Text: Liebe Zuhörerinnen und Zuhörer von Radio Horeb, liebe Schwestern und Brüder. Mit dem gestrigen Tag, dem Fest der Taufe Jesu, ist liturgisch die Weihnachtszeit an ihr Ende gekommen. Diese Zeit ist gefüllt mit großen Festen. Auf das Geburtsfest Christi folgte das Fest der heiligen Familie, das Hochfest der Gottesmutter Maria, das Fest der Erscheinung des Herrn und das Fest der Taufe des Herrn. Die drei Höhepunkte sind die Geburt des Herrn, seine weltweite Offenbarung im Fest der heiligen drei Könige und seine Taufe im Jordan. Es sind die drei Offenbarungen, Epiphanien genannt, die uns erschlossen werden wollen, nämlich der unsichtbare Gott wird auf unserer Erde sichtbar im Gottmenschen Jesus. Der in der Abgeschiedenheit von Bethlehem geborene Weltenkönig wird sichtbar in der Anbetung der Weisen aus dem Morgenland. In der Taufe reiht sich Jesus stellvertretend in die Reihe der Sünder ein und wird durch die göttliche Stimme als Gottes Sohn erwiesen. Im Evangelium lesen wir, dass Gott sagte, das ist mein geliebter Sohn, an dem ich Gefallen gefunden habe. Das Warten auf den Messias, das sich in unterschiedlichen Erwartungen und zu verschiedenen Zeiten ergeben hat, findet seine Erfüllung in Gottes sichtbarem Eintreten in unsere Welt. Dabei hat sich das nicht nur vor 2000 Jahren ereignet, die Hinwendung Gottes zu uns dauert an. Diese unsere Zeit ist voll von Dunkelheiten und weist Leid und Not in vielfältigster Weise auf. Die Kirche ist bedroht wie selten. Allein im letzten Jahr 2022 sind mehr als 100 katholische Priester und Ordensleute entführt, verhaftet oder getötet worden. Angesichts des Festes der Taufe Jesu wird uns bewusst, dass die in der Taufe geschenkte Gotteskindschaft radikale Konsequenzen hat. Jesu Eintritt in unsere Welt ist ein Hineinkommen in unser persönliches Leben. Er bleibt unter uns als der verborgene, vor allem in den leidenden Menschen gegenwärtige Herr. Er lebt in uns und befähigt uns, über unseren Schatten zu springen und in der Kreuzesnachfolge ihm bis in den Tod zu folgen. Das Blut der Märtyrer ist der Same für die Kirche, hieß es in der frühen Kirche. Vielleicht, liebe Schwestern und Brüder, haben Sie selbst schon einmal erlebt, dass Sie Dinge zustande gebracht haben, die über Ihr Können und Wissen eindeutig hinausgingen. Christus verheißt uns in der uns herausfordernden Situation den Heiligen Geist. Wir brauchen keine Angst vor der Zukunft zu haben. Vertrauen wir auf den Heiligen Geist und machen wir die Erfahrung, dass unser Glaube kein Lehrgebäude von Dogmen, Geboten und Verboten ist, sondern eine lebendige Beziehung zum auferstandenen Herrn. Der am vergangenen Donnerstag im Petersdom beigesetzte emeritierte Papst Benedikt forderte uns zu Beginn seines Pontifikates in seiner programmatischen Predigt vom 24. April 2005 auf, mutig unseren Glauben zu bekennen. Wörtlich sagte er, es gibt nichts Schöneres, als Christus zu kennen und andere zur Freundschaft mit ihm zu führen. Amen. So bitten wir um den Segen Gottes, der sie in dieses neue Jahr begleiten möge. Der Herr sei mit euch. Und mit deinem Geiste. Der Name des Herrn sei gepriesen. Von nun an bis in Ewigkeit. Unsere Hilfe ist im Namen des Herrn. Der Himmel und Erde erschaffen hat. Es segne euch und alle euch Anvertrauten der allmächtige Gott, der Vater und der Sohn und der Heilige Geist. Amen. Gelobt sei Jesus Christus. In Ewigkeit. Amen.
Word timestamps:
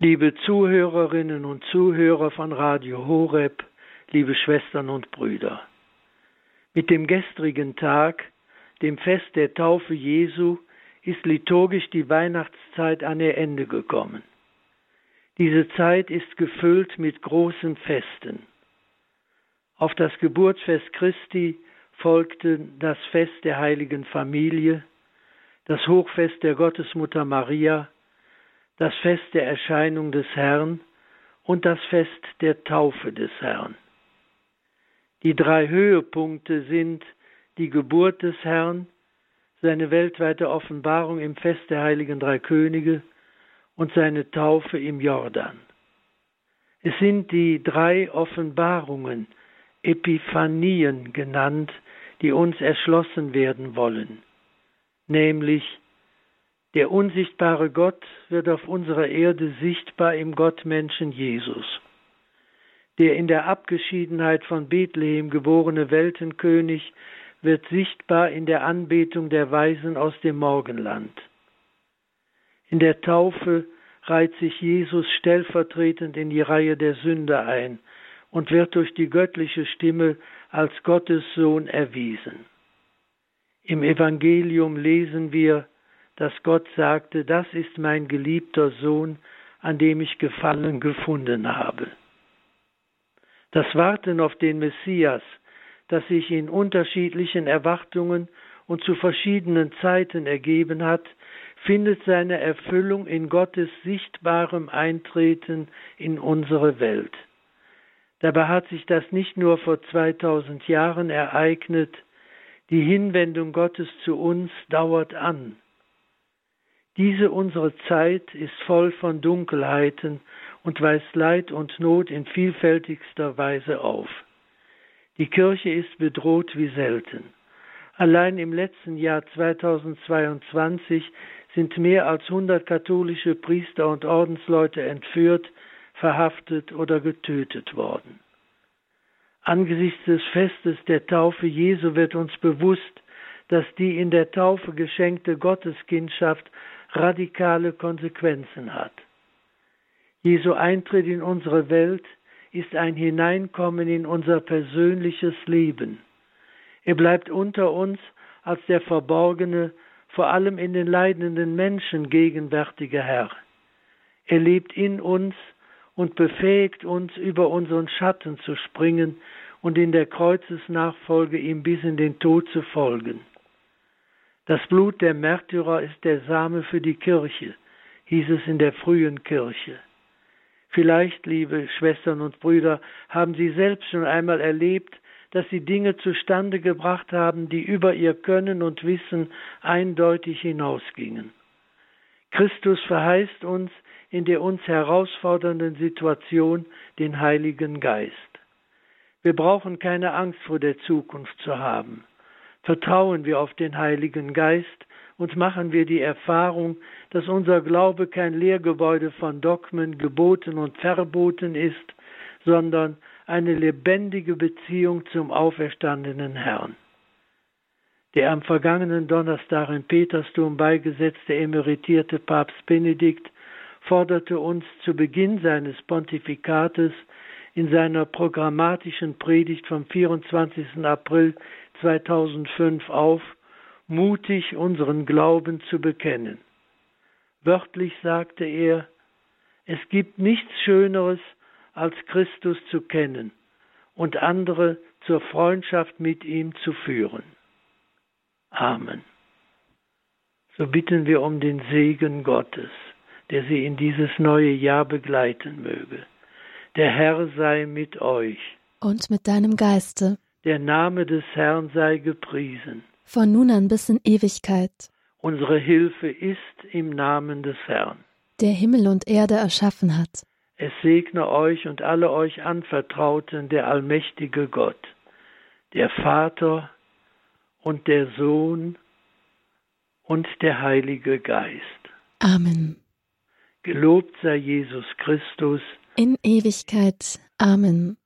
Liebe 0.00 0.34
Zuhörerinnen 0.44 1.44
und 1.44 1.64
Zuhörer 1.66 2.32
von 2.32 2.52
Radio 2.52 3.06
Horeb, 3.06 3.64
liebe 4.10 4.34
Schwestern 4.34 4.90
und 4.90 5.08
Brüder. 5.12 5.62
Mit 6.74 6.90
dem 6.90 7.06
gestrigen 7.06 7.76
Tag, 7.76 8.24
dem 8.82 8.98
Fest 8.98 9.36
der 9.36 9.54
Taufe 9.54 9.94
Jesu, 9.94 10.58
ist 11.02 11.24
liturgisch 11.24 11.88
die 11.90 12.08
Weihnachtszeit 12.08 13.04
an 13.04 13.20
ihr 13.20 13.38
Ende 13.38 13.66
gekommen. 13.66 14.24
Diese 15.38 15.68
Zeit 15.76 16.10
ist 16.10 16.36
gefüllt 16.36 16.98
mit 16.98 17.22
großen 17.22 17.76
Festen. 17.76 18.46
Auf 19.76 19.94
das 19.94 20.12
Geburtsfest 20.18 20.92
Christi 20.92 21.56
folgte 21.98 22.58
das 22.80 22.98
Fest 23.12 23.44
der 23.44 23.58
heiligen 23.58 24.04
Familie, 24.06 24.82
das 25.66 25.86
Hochfest 25.86 26.42
der 26.42 26.56
Gottesmutter 26.56 27.24
Maria, 27.24 27.88
das 28.78 28.94
Fest 28.96 29.22
der 29.32 29.46
Erscheinung 29.46 30.12
des 30.12 30.26
Herrn 30.34 30.80
und 31.44 31.64
das 31.64 31.78
Fest 31.90 32.10
der 32.40 32.64
Taufe 32.64 33.12
des 33.12 33.30
Herrn. 33.40 33.76
Die 35.22 35.34
drei 35.34 35.68
Höhepunkte 35.68 36.62
sind 36.64 37.04
die 37.58 37.70
Geburt 37.70 38.22
des 38.22 38.36
Herrn, 38.42 38.88
seine 39.62 39.90
weltweite 39.90 40.50
Offenbarung 40.50 41.20
im 41.20 41.36
Fest 41.36 41.62
der 41.70 41.82
heiligen 41.82 42.20
drei 42.20 42.38
Könige 42.38 43.02
und 43.76 43.92
seine 43.94 44.30
Taufe 44.30 44.78
im 44.78 45.00
Jordan. 45.00 45.58
Es 46.82 46.92
sind 46.98 47.32
die 47.32 47.62
drei 47.62 48.12
Offenbarungen, 48.12 49.26
Epiphanien 49.82 51.12
genannt, 51.12 51.72
die 52.20 52.32
uns 52.32 52.60
erschlossen 52.60 53.32
werden 53.32 53.76
wollen, 53.76 54.22
nämlich 55.06 55.62
der 56.74 56.90
unsichtbare 56.90 57.70
Gott 57.70 58.04
wird 58.28 58.48
auf 58.48 58.66
unserer 58.66 59.06
Erde 59.06 59.54
sichtbar 59.60 60.14
im 60.16 60.34
Gottmenschen 60.34 61.12
Jesus. 61.12 61.64
Der 62.98 63.16
in 63.16 63.28
der 63.28 63.46
Abgeschiedenheit 63.46 64.44
von 64.44 64.68
Bethlehem 64.68 65.30
geborene 65.30 65.90
Weltenkönig 65.90 66.92
wird 67.42 67.64
sichtbar 67.68 68.30
in 68.30 68.46
der 68.46 68.64
Anbetung 68.64 69.28
der 69.28 69.50
Weisen 69.50 69.96
aus 69.96 70.14
dem 70.22 70.36
Morgenland. 70.36 71.12
In 72.68 72.78
der 72.78 73.00
Taufe 73.00 73.66
reiht 74.04 74.34
sich 74.36 74.60
Jesus 74.60 75.06
stellvertretend 75.18 76.16
in 76.16 76.30
die 76.30 76.40
Reihe 76.40 76.76
der 76.76 76.94
Sünder 76.94 77.46
ein 77.46 77.78
und 78.30 78.50
wird 78.50 78.74
durch 78.74 78.92
die 78.94 79.08
göttliche 79.08 79.64
Stimme 79.66 80.16
als 80.50 80.72
Gottes 80.82 81.22
Sohn 81.34 81.68
erwiesen. 81.68 82.46
Im 83.62 83.82
Evangelium 83.82 84.76
lesen 84.76 85.32
wir, 85.32 85.68
dass 86.16 86.32
Gott 86.42 86.66
sagte, 86.76 87.24
das 87.24 87.46
ist 87.52 87.78
mein 87.78 88.08
geliebter 88.08 88.70
Sohn, 88.82 89.18
an 89.60 89.78
dem 89.78 90.00
ich 90.00 90.18
Gefallen 90.18 90.80
gefunden 90.80 91.56
habe. 91.56 91.88
Das 93.50 93.66
Warten 93.74 94.20
auf 94.20 94.34
den 94.36 94.58
Messias, 94.58 95.22
das 95.88 96.06
sich 96.08 96.30
in 96.30 96.48
unterschiedlichen 96.48 97.46
Erwartungen 97.46 98.28
und 98.66 98.82
zu 98.84 98.94
verschiedenen 98.94 99.72
Zeiten 99.80 100.26
ergeben 100.26 100.82
hat, 100.84 101.04
findet 101.64 102.02
seine 102.04 102.40
Erfüllung 102.40 103.06
in 103.06 103.28
Gottes 103.28 103.68
sichtbarem 103.84 104.68
Eintreten 104.68 105.68
in 105.96 106.18
unsere 106.18 106.80
Welt. 106.80 107.12
Dabei 108.20 108.46
hat 108.46 108.68
sich 108.68 108.86
das 108.86 109.04
nicht 109.12 109.36
nur 109.36 109.58
vor 109.58 109.82
2000 109.82 110.66
Jahren 110.68 111.10
ereignet, 111.10 111.94
die 112.70 112.82
Hinwendung 112.82 113.52
Gottes 113.52 113.88
zu 114.04 114.18
uns 114.18 114.50
dauert 114.68 115.14
an. 115.14 115.56
Diese 116.96 117.30
unsere 117.30 117.74
Zeit 117.88 118.34
ist 118.34 118.54
voll 118.66 118.92
von 118.92 119.20
Dunkelheiten 119.20 120.20
und 120.62 120.80
weist 120.80 121.14
Leid 121.14 121.50
und 121.50 121.78
Not 121.80 122.10
in 122.10 122.24
vielfältigster 122.24 123.36
Weise 123.36 123.80
auf. 123.80 124.08
Die 125.18 125.26
Kirche 125.26 125.70
ist 125.70 125.98
bedroht 125.98 126.56
wie 126.56 126.68
selten. 126.68 127.34
Allein 127.96 128.38
im 128.38 128.52
letzten 128.52 128.96
Jahr 128.96 129.24
2022 129.34 131.04
sind 131.54 131.78
mehr 131.78 132.06
als 132.06 132.22
100 132.24 132.66
katholische 132.66 133.34
Priester 133.34 133.88
und 133.88 134.04
Ordensleute 134.04 134.82
entführt, 134.82 135.48
verhaftet 135.94 136.72
oder 136.72 137.00
getötet 137.00 137.76
worden. 137.76 138.20
Angesichts 139.42 140.02
des 140.06 140.22
Festes 140.32 140.76
der 140.88 141.06
Taufe 141.06 141.46
Jesu 141.46 141.94
wird 141.94 142.14
uns 142.14 142.36
bewusst, 142.38 143.02
dass 143.48 143.64
die 143.78 143.98
in 143.98 144.10
der 144.10 144.30
Taufe 144.30 144.72
geschenkte 144.72 145.36
Gotteskindschaft 145.36 146.50
radikale 146.94 147.72
Konsequenzen 147.72 148.72
hat. 148.74 148.92
Jesu 150.22 150.52
Eintritt 150.52 151.06
in 151.06 151.22
unsere 151.22 151.68
Welt 151.68 152.04
ist 152.52 152.74
ein 152.74 152.94
Hineinkommen 152.94 153.88
in 153.88 154.06
unser 154.06 154.40
persönliches 154.40 155.34
Leben. 155.46 155.98
Er 156.84 156.94
bleibt 156.94 157.28
unter 157.28 157.72
uns 157.72 157.98
als 158.42 158.60
der 158.68 158.80
verborgene, 158.80 159.72
vor 160.08 160.28
allem 160.28 160.58
in 160.58 160.72
den 160.72 160.86
leidenden 160.86 161.56
Menschen 161.56 162.08
gegenwärtige 162.08 163.02
Herr. 163.02 163.30
Er 164.26 164.38
lebt 164.38 164.76
in 164.76 165.00
uns 165.00 165.34
und 165.96 166.14
befähigt 166.14 166.84
uns, 166.84 167.16
über 167.16 167.50
unseren 167.50 167.88
Schatten 167.88 168.38
zu 168.40 168.54
springen 168.56 169.16
und 169.60 169.76
in 169.78 169.92
der 169.92 170.06
Kreuzesnachfolge 170.06 171.38
ihm 171.38 171.62
bis 171.62 171.82
in 171.82 171.96
den 171.96 172.18
Tod 172.18 172.48
zu 172.50 172.62
folgen. 172.62 173.20
Das 174.46 174.60
Blut 174.68 175.00
der 175.00 175.14
Märtyrer 175.14 175.82
ist 175.82 176.04
der 176.04 176.20
Same 176.22 176.64
für 176.64 176.80
die 176.80 176.96
Kirche, 176.96 177.54
hieß 178.04 178.28
es 178.28 178.46
in 178.46 178.58
der 178.58 178.72
frühen 178.72 179.22
Kirche. 179.24 179.78
Vielleicht, 180.68 181.24
liebe 181.24 181.68
Schwestern 181.78 182.20
und 182.20 182.40
Brüder, 182.40 182.80
haben 183.08 183.34
Sie 183.34 183.50
selbst 183.50 183.88
schon 183.90 184.04
einmal 184.04 184.40
erlebt, 184.40 184.94
dass 185.30 185.48
Sie 185.48 185.60
Dinge 185.60 185.96
zustande 185.96 186.60
gebracht 186.60 187.10
haben, 187.12 187.48
die 187.48 187.62
über 187.62 187.94
Ihr 187.94 188.14
Können 188.14 188.62
und 188.62 188.84
Wissen 188.84 189.32
eindeutig 189.62 190.40
hinausgingen. 190.40 191.32
Christus 192.30 192.80
verheißt 192.82 193.44
uns 193.44 193.70
in 194.10 194.24
der 194.24 194.42
uns 194.42 194.60
herausfordernden 194.66 195.76
Situation 195.76 196.66
den 196.98 197.20
Heiligen 197.20 197.80
Geist. 197.80 198.12
Wir 199.22 199.34
brauchen 199.34 199.78
keine 199.78 200.12
Angst 200.12 200.40
vor 200.42 200.58
der 200.58 200.76
Zukunft 200.80 201.36
zu 201.42 201.58
haben. 201.58 202.04
Vertrauen 202.64 203.24
wir 203.24 203.38
auf 203.38 203.54
den 203.54 203.78
Heiligen 203.78 204.32
Geist 204.32 204.86
und 205.16 205.36
machen 205.36 205.72
wir 205.72 205.86
die 205.86 206.00
Erfahrung, 206.00 206.76
dass 207.10 207.28
unser 207.28 207.60
Glaube 207.60 208.06
kein 208.06 208.34
Lehrgebäude 208.34 209.10
von 209.12 209.40
Dogmen, 209.40 209.98
Geboten 209.98 210.58
und 210.58 210.76
Verboten 210.78 211.54
ist, 211.54 211.94
sondern 212.44 212.96
eine 213.26 213.54
lebendige 213.54 214.36
Beziehung 214.36 215.04
zum 215.12 215.30
auferstandenen 215.30 216.36
Herrn. 216.36 216.76
Der 218.14 218.30
am 218.30 218.42
vergangenen 218.42 219.08
Donnerstag 219.08 219.68
im 219.70 219.82
Petersdom 219.84 220.56
beigesetzte 220.56 221.34
emeritierte 221.34 222.18
Papst 222.18 222.66
Benedikt 222.66 223.30
forderte 223.82 224.38
uns 224.38 224.64
zu 224.84 224.94
Beginn 224.94 225.40
seines 225.40 225.80
Pontifikates 225.82 226.92
in 227.54 227.70
seiner 227.70 228.04
programmatischen 228.04 229.18
Predigt 229.18 229.66
vom 229.66 229.86
24. 229.86 230.84
April 230.84 231.34
2005 231.80 232.88
auf, 232.90 233.22
mutig 233.86 234.56
unseren 234.56 235.06
Glauben 235.06 235.60
zu 235.70 235.80
bekennen. 235.80 236.38
Wörtlich 237.42 237.92
sagte 238.02 238.44
er, 238.44 238.88
es 239.66 239.78
gibt 239.88 240.18
nichts 240.18 240.50
Schöneres, 240.64 241.20
als 241.74 241.94
Christus 242.06 242.56
zu 242.70 242.80
kennen 242.80 243.32
und 243.94 244.16
andere 244.16 244.78
zur 245.06 245.20
Freundschaft 245.20 246.00
mit 246.00 246.24
ihm 246.24 246.54
zu 246.56 246.72
führen. 246.72 247.24
Amen. 248.50 249.04
So 250.56 250.66
bitten 250.66 251.06
wir 251.06 251.20
um 251.20 251.40
den 251.40 251.60
Segen 251.70 252.22
Gottes, 252.22 252.70
der 253.30 253.42
sie 253.44 253.66
in 253.66 253.76
dieses 253.76 254.10
neue 254.18 254.52
Jahr 254.52 254.84
begleiten 254.84 255.62
möge. 255.62 256.06
Der 256.76 256.90
Herr 256.90 257.28
sei 257.36 257.66
mit 257.66 258.00
euch. 258.00 258.38
Und 258.80 259.08
mit 259.08 259.28
deinem 259.28 259.56
Geiste. 259.56 260.18
Der 260.44 260.58
Name 260.58 261.06
des 261.06 261.24
Herrn 261.34 261.70
sei 261.72 261.98
gepriesen. 261.98 262.82
Von 263.04 263.32
nun 263.32 263.50
an 263.50 263.68
bis 263.68 263.88
in 263.88 264.00
Ewigkeit. 264.04 264.90
Unsere 265.20 265.58
Hilfe 265.58 266.08
ist 266.08 266.38
im 266.72 266.90
Namen 266.90 267.42
des 267.42 267.56
Herrn. 267.66 267.98
Der 268.40 268.50
Himmel 268.50 268.88
und 268.88 269.06
Erde 269.06 269.34
erschaffen 269.34 269.96
hat. 269.96 270.26
Es 270.56 270.72
segne 270.82 271.28
euch 271.28 271.66
und 271.66 271.80
alle 271.82 272.10
euch 272.10 272.42
Anvertrauten 272.42 273.48
der 273.48 273.66
allmächtige 273.68 274.48
Gott, 274.48 274.88
der 275.72 275.90
Vater 275.90 276.70
und 277.62 277.86
der 277.86 278.08
Sohn 278.18 278.76
und 280.02 280.26
der 280.42 280.60
Heilige 280.60 281.18
Geist. 281.20 281.62
Amen. 282.18 282.76
Gelobt 283.62 284.14
sei 284.22 284.36
Jesus 284.36 284.84
Christus. 284.98 285.60
In 285.96 286.16
Ewigkeit. 286.24 287.20
Amen. 287.38 287.96